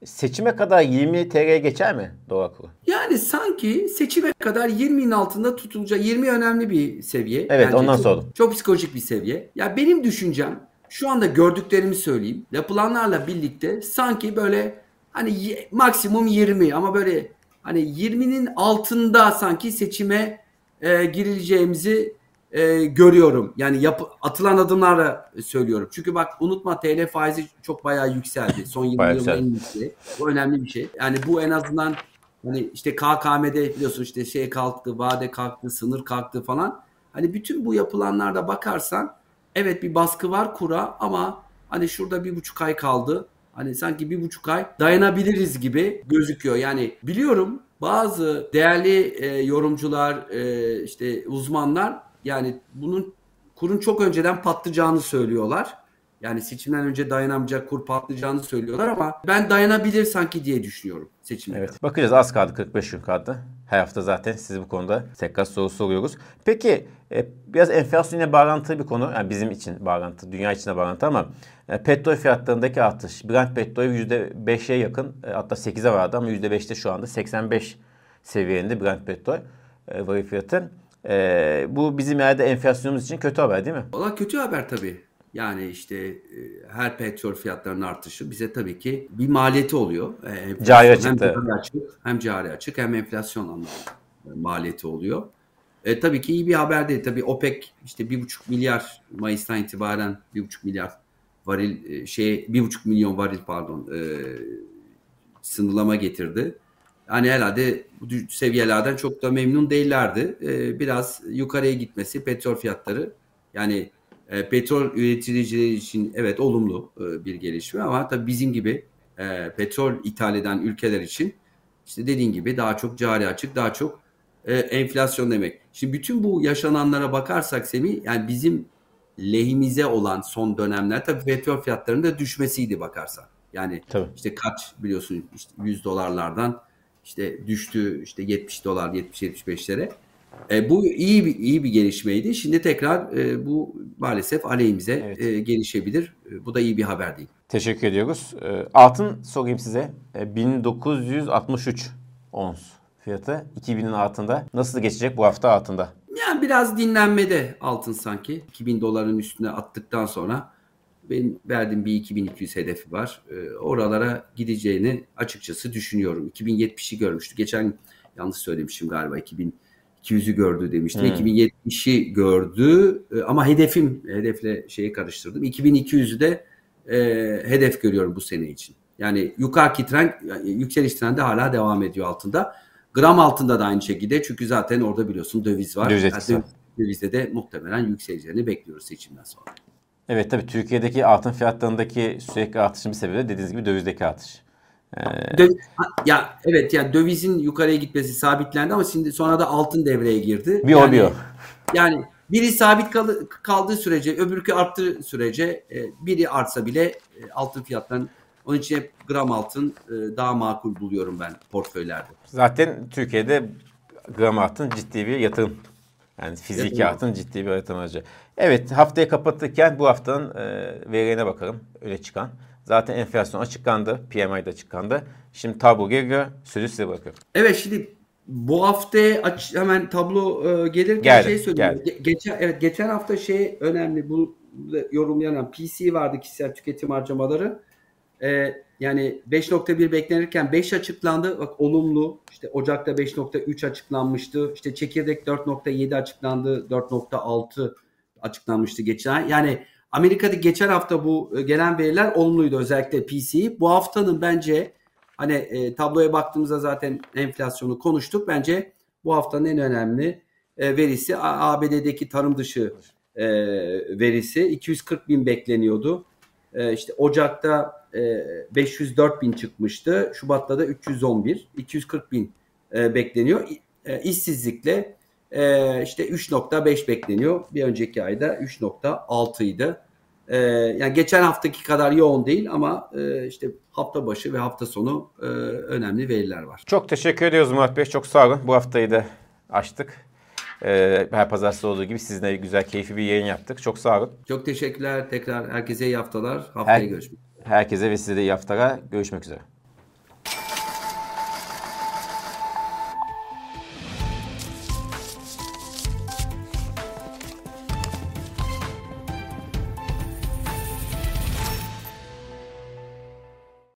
Seçime 0.05 0.57
kadar 0.57 0.83
20 0.83 1.29
TL'ye 1.29 1.59
geçer 1.59 1.97
mi 1.97 2.15
dolar 2.31 2.55
kuru? 2.57 2.67
Yani 2.87 3.19
sanki 3.19 3.89
seçime 3.89 4.33
kadar 4.33 4.69
20'nin 4.69 5.11
altında 5.11 5.57
tutulacak. 5.57 6.05
20 6.05 6.31
önemli 6.31 6.71
bir 6.71 7.03
seviye. 7.03 7.47
Evet 7.51 7.67
Bence 7.67 7.77
ondan 7.77 7.97
sonra. 7.97 8.23
Çok 8.35 8.53
psikolojik 8.53 8.95
bir 8.95 9.01
seviye. 9.01 9.51
Ya 9.55 9.77
benim 9.77 10.05
düşüncem 10.05 10.61
şu 10.89 11.11
anda 11.11 11.27
gördüklerimi 11.27 11.95
söyleyeyim. 11.95 12.47
Yapılanlarla 12.53 13.27
birlikte 13.27 13.83
sanki 13.83 14.37
böyle 14.37 14.75
hani 15.13 15.59
maksimum 15.71 16.27
20 16.27 16.75
ama 16.75 16.95
böyle 16.95 17.33
hani 17.63 17.81
20'nin 17.81 18.49
altında 18.57 19.31
sanki 19.31 19.73
seçime 19.73 20.41
e, 20.81 21.05
girileceğimizi 21.05 22.18
e, 22.53 22.85
görüyorum. 22.85 23.55
Yani 23.57 23.83
yapı, 23.83 24.05
atılan 24.23 24.57
adımlarla 24.57 25.33
söylüyorum. 25.45 25.89
Çünkü 25.93 26.15
bak 26.15 26.29
unutma 26.41 26.81
TL 26.81 27.07
faizi 27.07 27.47
çok 27.63 27.85
bayağı 27.85 28.15
yükseldi. 28.15 28.67
Son 28.67 28.85
20 28.85 29.15
yılın 29.15 29.29
en 29.29 29.45
yükseği. 29.45 29.95
Bu 30.21 30.31
önemli 30.31 30.65
bir 30.65 30.69
şey. 30.69 30.89
Yani 30.99 31.17
bu 31.27 31.43
en 31.43 31.51
azından 31.51 31.95
hani 32.45 32.71
işte 32.75 32.97
KKM'de 32.97 33.75
biliyorsun 33.77 34.03
işte 34.03 34.25
şey 34.25 34.51
kalktı, 34.51 34.99
vade 34.99 35.31
kalktı, 35.31 35.71
sınır 35.71 36.05
kalktı 36.05 36.43
falan. 36.43 36.81
Hani 37.13 37.35
bütün 37.35 37.65
bu 37.65 37.75
yapılanlarda 37.75 38.49
bakarsan 38.49 39.15
evet 39.55 39.83
bir 39.83 39.95
baskı 39.95 40.31
var 40.31 40.55
kura 40.55 40.97
ama 41.01 41.43
hani 41.69 41.89
şurada 41.89 42.25
bir 42.25 42.37
buçuk 42.37 42.63
ay 42.63 42.77
kaldı. 42.77 43.29
Hani 43.53 43.75
sanki 43.75 44.11
bir 44.11 44.23
buçuk 44.23 44.49
ay 44.49 44.67
dayanabiliriz 44.81 45.61
gibi 45.61 46.05
gözüküyor. 46.07 46.57
Yani 46.57 46.95
biliyorum 47.03 47.63
bazı 47.81 48.51
değerli 48.53 49.01
e, 49.01 49.43
yorumcular, 49.43 50.31
e, 50.31 50.83
işte 50.83 51.29
uzmanlar 51.29 52.08
yani 52.29 52.61
bunun 52.75 53.15
kurun 53.55 53.79
çok 53.79 54.01
önceden 54.01 54.43
patlayacağını 54.43 55.01
söylüyorlar. 55.01 55.79
Yani 56.21 56.41
seçimden 56.41 56.87
önce 56.87 57.11
dayanamayacak 57.11 57.69
kur 57.69 57.87
patlayacağını 57.87 58.43
söylüyorlar 58.43 58.89
ama 58.89 59.23
ben 59.27 59.51
dayanabilir 59.51 60.05
sanki 60.05 60.45
diye 60.45 60.63
düşünüyorum 60.63 61.09
seçimde. 61.23 61.59
Evet. 61.59 61.83
Bakacağız 61.83 62.13
az 62.13 62.33
kaldı 62.33 62.55
45 62.55 62.91
gün 62.91 63.01
kaldı. 63.01 63.39
Her 63.67 63.79
hafta 63.79 64.03
zaten 64.03 64.33
siz 64.33 64.61
bu 64.61 64.69
konuda 64.69 65.05
tekrar 65.19 65.45
soru 65.45 65.71
soruyoruz. 65.71 66.19
Peki 66.45 66.89
e, 67.13 67.27
biraz 67.47 67.71
enflasyonla 67.71 68.33
bağlantılı 68.33 68.79
bir 68.79 68.87
konu. 68.87 69.13
Yani 69.15 69.31
bizim 69.31 69.51
için 69.51 69.87
bağlantı, 69.87 70.33
dünya 70.33 70.53
içine 70.53 70.77
bağlantı 70.77 71.07
ama 71.07 71.27
e, 71.69 71.83
petrol 71.83 72.17
fiyatlarındaki 72.17 72.83
artış. 72.83 73.29
Brent 73.29 73.57
petrol 73.57 73.85
%5'e 73.85 74.75
yakın 74.75 75.17
e, 75.27 75.31
hatta 75.31 75.55
8'e 75.55 75.93
vardı 75.93 76.17
ama 76.17 76.31
%5'te 76.31 76.75
şu 76.75 76.93
anda 76.93 77.07
85 77.07 77.79
seviyende 78.23 78.81
Brent 78.81 79.07
petrol 79.07 79.39
e, 79.89 80.23
fiyatı. 80.23 80.71
E, 81.09 81.67
bu 81.71 81.99
bizim 81.99 82.19
yerde 82.19 82.45
enflasyonumuz 82.45 83.05
için 83.05 83.17
kötü 83.17 83.41
haber 83.41 83.65
değil 83.65 83.77
mi? 83.77 83.85
Valla 83.93 84.15
kötü 84.15 84.37
haber 84.37 84.69
tabii. 84.69 85.01
Yani 85.35 85.67
işte 85.67 85.97
e, 85.97 86.17
her 86.69 86.99
petrol 86.99 87.35
fiyatlarının 87.35 87.83
artışı 87.83 88.31
bize 88.31 88.53
tabii 88.53 88.79
ki 88.79 89.09
bir 89.11 89.29
maliyeti 89.29 89.77
oluyor. 89.77 90.13
E, 90.61 90.65
cari 90.65 90.91
açıkta. 90.91 91.27
Hem 91.27 91.35
cari 91.35 91.53
açık 91.53 91.83
hem 92.03 92.19
cari 92.19 92.51
açık 92.51 92.79
hem 92.79 92.95
enflasyon 92.95 93.45
anlamında 93.45 93.69
maliyeti 94.35 94.87
oluyor. 94.87 95.23
E, 95.85 96.01
tabii 96.01 96.21
ki 96.21 96.33
iyi 96.33 96.47
bir 96.47 96.55
haber 96.55 96.89
değil. 96.89 97.05
Tabii 97.05 97.25
OPEC 97.25 97.65
işte 97.85 98.11
bir 98.11 98.23
buçuk 98.23 98.49
milyar 98.49 99.03
Mayıs'tan 99.19 99.59
itibaren 99.59 100.19
bir 100.35 100.45
buçuk 100.45 100.65
milyar 100.65 100.93
varil 101.47 102.07
şey 102.07 102.47
bir 102.49 102.61
buçuk 102.61 102.87
milyon 102.87 103.17
varil 103.17 103.39
pardon 103.47 103.89
e, 103.95 104.01
sınırlama 105.43 105.97
getirdi. 105.97 106.59
Yani 107.09 107.31
herhalde 107.31 107.85
bu 108.01 108.07
seviyelerden 108.29 108.97
çok 108.97 109.23
da 109.23 109.31
memnun 109.31 109.71
değillerdi. 109.71 110.39
E, 110.43 110.81
biraz 110.81 111.23
yukarıya 111.29 111.73
gitmesi 111.73 112.25
petrol 112.25 112.55
fiyatları 112.55 113.13
yani 113.55 113.91
e, 114.29 114.49
petrol 114.49 114.85
üreticileri 114.95 115.75
için 115.75 116.13
evet 116.17 116.41
olumlu 116.41 116.91
e, 117.01 117.25
bir 117.25 117.35
gelişme 117.35 117.83
ama 117.83 118.09
tabii 118.09 118.27
bizim 118.27 118.53
gibi 118.53 118.85
e, 119.19 119.53
petrol 119.57 119.93
ithal 120.05 120.37
eden 120.37 120.59
ülkeler 120.59 121.01
için 121.01 121.35
işte 121.87 122.07
dediğin 122.07 122.33
gibi 122.33 122.57
daha 122.57 122.77
çok 122.77 122.99
cari 122.99 123.27
açık, 123.27 123.57
daha 123.57 123.73
çok 123.73 124.01
e, 124.45 124.55
enflasyon 124.55 125.31
demek. 125.31 125.61
Şimdi 125.73 125.93
bütün 125.93 126.25
bu 126.25 126.43
yaşananlara 126.43 127.13
bakarsak 127.13 127.67
Semih 127.67 128.05
yani 128.05 128.29
bizim 128.29 128.69
lehimize 129.19 129.87
olan 129.87 130.21
son 130.21 130.59
dönemler 130.59 131.05
tabii 131.05 131.25
petrol 131.25 131.61
fiyatlarının 131.61 132.03
da 132.03 132.19
düşmesiydi 132.19 132.81
bakarsan. 132.81 133.25
Yani 133.53 133.83
Tabii. 133.89 134.09
işte 134.17 134.35
kaç 134.35 134.73
biliyorsun 134.79 135.29
işte 135.37 135.53
100 135.63 135.85
dolarlardan 135.85 136.61
işte 137.09 137.47
düştü 137.47 138.03
işte 138.05 138.23
70 138.23 138.65
dolar 138.65 138.89
70-75'lere. 138.89 139.91
E, 140.51 140.71
bu 140.71 140.87
iyi 140.87 141.27
bir 141.27 141.37
iyi 141.39 141.65
bir 141.65 141.69
gelişmeydi. 141.69 142.35
Şimdi 142.35 142.63
tekrar 142.63 143.17
e, 143.17 143.47
bu 143.47 143.77
maalesef 143.99 144.47
aleyhimize 144.47 145.03
Evet. 145.07 145.21
e, 145.21 145.41
gelişebilir. 145.41 146.13
E, 146.33 146.45
bu 146.47 146.55
da 146.55 146.61
iyi 146.61 146.77
bir 146.77 146.83
haber 146.83 147.17
değil. 147.17 147.29
Teşekkür 147.49 147.87
ediyoruz. 147.87 148.35
Ee, 148.43 148.67
altın 148.75 149.23
sorayım 149.23 149.59
size. 149.59 149.91
Ee, 150.15 150.37
1963 150.37 151.91
ons 152.33 152.61
fiyatı. 153.05 153.47
2000'in 153.61 153.93
altında. 153.93 154.47
Nasıl 154.55 154.81
geçecek 154.81 155.17
bu 155.17 155.25
hafta 155.25 155.51
altında? 155.51 155.93
Yani 156.21 156.43
biraz 156.43 156.79
dinlenmede 156.79 157.57
altın 157.61 157.93
sanki. 157.93 158.45
2000 158.49 158.81
doların 158.81 159.19
üstüne 159.19 159.51
attıktan 159.51 160.07
sonra 160.07 160.51
benim 161.11 161.39
verdiğim 161.49 161.85
bir 161.85 161.95
2200 161.95 162.57
hedefi 162.57 162.93
var. 162.93 163.23
E, 163.31 163.51
oralara 163.51 164.31
gideceğini 164.37 165.05
açıkçası 165.17 165.73
düşünüyorum. 165.73 166.33
2070'i 166.35 166.99
görmüştü. 166.99 167.37
Geçen 167.37 167.75
yanlış 168.17 168.37
söylemişim 168.37 168.89
galiba 168.89 169.19
2200'ü 169.19 170.33
gördü 170.33 170.73
demiştim. 170.73 171.03
Hmm. 171.03 171.27
2070'i 171.27 172.13
gördü 172.13 173.03
E, 173.13 173.23
ama 173.23 173.47
hedefim 173.47 174.03
hedefle 174.07 174.69
şeyi 174.69 174.93
karıştırdım. 174.93 175.45
2200'ü 175.45 176.21
de 176.21 176.45
e, 176.89 176.99
hedef 177.49 177.83
görüyorum 177.83 178.17
bu 178.17 178.21
sene 178.21 178.49
için. 178.49 178.77
Yani 178.99 179.35
yukarıki 179.39 179.87
trend, 179.87 180.11
yükseliş 180.45 180.95
trendi 180.95 181.21
hala 181.21 181.53
devam 181.53 181.83
ediyor 181.83 182.07
altında. 182.07 182.55
Gram 182.95 183.21
altında 183.21 183.61
da 183.61 183.65
aynı 183.65 183.83
şekilde 183.83 184.23
çünkü 184.23 184.47
zaten 184.47 184.81
orada 184.81 185.09
biliyorsun 185.09 185.45
döviz 185.45 185.77
var. 185.77 185.91
Döviz 185.91 186.05
Yani 186.05 186.13
etkisi 186.13 186.43
dövizde 186.79 187.13
de 187.13 187.31
muhtemelen 187.33 187.87
yükseleceğini 187.87 188.47
bekliyoruz 188.47 188.87
seçimden 188.87 189.23
sonra. 189.23 189.55
Evet 190.09 190.31
tabii 190.31 190.47
Türkiye'deki 190.47 191.07
altın 191.07 191.33
fiyatlarındaki 191.33 192.19
sürekli 192.21 192.61
artışın 192.61 192.93
bir 192.93 192.97
sebebi 192.97 193.19
de 193.19 193.29
dediğiniz 193.29 193.53
gibi 193.53 193.65
dövizdeki 193.65 194.05
artış. 194.07 194.43
Ee, 194.97 195.01
Döv- 195.39 195.59
Ha, 195.77 195.85
ya 196.07 196.39
evet 196.45 196.75
yani 196.75 196.93
dövizin 196.93 197.39
yukarıya 197.39 197.77
gitmesi 197.77 198.13
sabitlendi 198.13 198.75
ama 198.75 198.85
şimdi 198.85 199.13
sonra 199.13 199.39
da 199.39 199.47
altın 199.47 199.87
devreye 199.87 200.19
girdi. 200.19 200.63
bir 200.65 200.73
yani, 200.73 200.93
bir 200.93 201.01
o. 201.03 201.13
Yani 201.75 202.05
biri 202.31 202.53
sabit 202.53 202.91
kal- 202.91 203.27
kaldığı 203.43 203.77
sürece 203.77 204.17
öbürkü 204.17 204.53
arttığı 204.53 205.03
sürece 205.03 205.65
e, 205.71 205.85
biri 206.01 206.29
artsa 206.29 206.67
bile 206.67 206.85
e, 206.85 207.31
altın 207.35 207.63
fiyattan 207.63 208.09
onun 208.47 208.59
için 208.59 208.77
hep 208.77 208.93
gram 209.09 209.33
altın 209.33 209.75
e, 209.89 210.17
daha 210.17 210.35
makul 210.35 210.77
buluyorum 210.77 211.21
ben 211.21 211.33
portföylerde. 211.53 212.09
Zaten 212.27 212.89
Türkiye'de 212.91 213.51
gram 214.17 214.39
altın 214.39 214.71
ciddi 214.71 215.07
bir 215.07 215.19
yatırım. 215.19 215.57
Yani 216.23 216.85
altın 216.85 217.13
ciddi 217.13 217.47
bir 217.47 217.51
yatırım 217.51 217.81
aracı. 217.81 218.03
Evet 218.37 218.73
haftayı 218.73 219.09
kapatırken 219.09 219.79
bu 219.79 219.87
haftanın 219.87 220.31
e, 220.31 220.75
verilerine 220.93 221.27
bakalım. 221.27 221.61
Öne 221.81 221.99
çıkan. 221.99 222.31
Zaten 222.65 222.97
enflasyon 222.97 223.41
açıklandı. 223.41 224.01
PMI'de 224.11 224.51
açıklandı. 224.51 225.03
Şimdi 225.33 225.59
tablo 225.59 225.89
geliyor. 225.89 226.27
Sözü 226.45 226.69
size 226.69 226.89
bırakıyorum. 226.89 227.21
Evet 227.35 227.57
şimdi 227.57 227.91
bu 228.27 228.67
hafta 228.67 228.99
aç, 229.23 229.55
hemen 229.55 229.91
tablo 229.91 230.45
e, 230.45 230.69
gelirken 230.69 231.03
Geldi, 231.03 231.25
şey 231.25 231.39
söyleyeyim. 231.39 231.83
Ge- 231.87 232.03
geçen 232.03 232.37
evet 232.41 232.61
geçen 232.61 232.89
hafta 232.89 233.17
şey 233.17 233.57
önemli 233.61 234.09
bu 234.09 234.37
da 234.73 234.79
yorumlayan 234.93 235.51
PC 235.51 235.93
vardı 235.93 236.21
kişisel 236.21 236.55
tüketim 236.55 236.91
harcamaları. 236.91 237.59
E, 238.23 238.55
yani 238.81 239.23
5.1 239.31 239.93
beklenirken 239.93 240.53
5 240.53 240.73
açıklandı. 240.73 241.39
Bak 241.39 241.61
olumlu. 241.61 242.21
İşte 242.31 242.49
Ocak'ta 242.49 242.91
5.3 242.91 243.71
açıklanmıştı. 243.71 244.53
İşte 244.55 244.75
çekirdek 244.75 245.27
4.7 245.27 245.97
açıklandı. 245.97 246.67
4.6 246.71 247.75
açıklanmıştı 248.23 248.83
geçen. 248.83 249.29
Yani 249.29 249.65
Amerika'da 249.93 250.35
geçen 250.35 250.69
hafta 250.69 251.05
bu 251.05 251.33
e, 251.37 251.43
gelen 251.43 251.79
veriler 251.79 252.13
olumluydu 252.13 252.59
özellikle 252.59 253.07
PC. 253.07 253.61
Bu 253.61 253.71
haftanın 253.71 254.21
bence 254.21 254.79
Hani 255.19 255.33
e, 255.33 255.75
tabloya 255.75 256.13
baktığımızda 256.13 256.59
zaten 256.59 257.01
enflasyonu 257.15 257.79
konuştuk. 257.79 258.29
Bence 258.29 258.73
bu 259.05 259.15
haftanın 259.15 259.45
en 259.45 259.59
önemli 259.59 260.23
e, 260.57 260.77
verisi 260.77 261.17
ABD'deki 261.17 262.09
tarım 262.09 262.39
dışı 262.39 262.75
e, 263.17 263.27
verisi 263.99 264.49
240 264.49 265.09
bin 265.09 265.27
bekleniyordu. 265.27 266.05
E, 266.55 266.73
işte 266.73 266.93
Ocak'ta 266.93 267.78
e, 267.95 268.25
504 268.55 269.23
bin 269.23 269.33
çıkmıştı. 269.33 270.13
Şubat'ta 270.15 270.59
da 270.59 270.65
311, 270.67 271.49
240 271.57 272.13
bin 272.13 272.33
e, 272.75 272.95
bekleniyor. 272.95 273.49
E, 273.85 274.03
işsizlikle 274.03 274.97
e, 275.31 275.83
işte 275.83 276.09
3.5 276.09 276.89
bekleniyor. 276.89 277.45
Bir 277.55 277.63
önceki 277.63 278.03
ayda 278.03 278.37
3.6 278.37 279.45
idi. 279.45 279.77
Ee, 280.29 280.37
yani 280.79 280.95
geçen 280.95 281.23
haftaki 281.23 281.65
kadar 281.65 281.93
yoğun 281.93 282.27
değil 282.27 282.51
ama 282.51 282.91
e, 282.99 283.27
işte 283.27 283.51
hafta 283.71 284.07
başı 284.07 284.33
ve 284.33 284.39
hafta 284.39 284.67
sonu 284.67 285.11
e, 285.23 285.25
önemli 285.25 286.09
veriler 286.09 286.43
var. 286.43 286.63
Çok 286.67 286.89
teşekkür 286.89 287.27
ediyoruz 287.27 287.53
Murat 287.53 287.77
Bey. 287.77 287.85
Çok 287.85 288.07
sağ 288.07 288.27
olun. 288.27 288.41
Bu 288.45 288.55
haftayı 288.55 288.91
da 288.91 289.05
açtık. 289.51 290.07
Ee, 290.65 291.09
her 291.11 291.29
pazartesi 291.29 291.67
olduğu 291.67 291.85
gibi 291.85 291.99
sizinle 291.99 292.37
güzel, 292.37 292.65
keyifli 292.65 292.97
bir 292.97 293.03
yayın 293.03 293.27
yaptık. 293.27 293.63
Çok 293.63 293.79
sağ 293.79 293.99
olun. 293.99 294.11
Çok 294.29 294.45
teşekkürler. 294.45 295.11
Tekrar 295.11 295.51
herkese 295.51 295.87
iyi 295.87 295.97
haftalar. 295.97 296.51
Haftaya 296.55 296.79
Her- 296.79 296.85
görüşmek. 296.85 297.28
Herkese 297.49 297.91
ve 297.91 297.97
size 297.97 298.17
de 298.17 298.21
iyi 298.21 298.31
haftalar. 298.31 298.81
Görüşmek 298.91 299.25
üzere. 299.25 299.41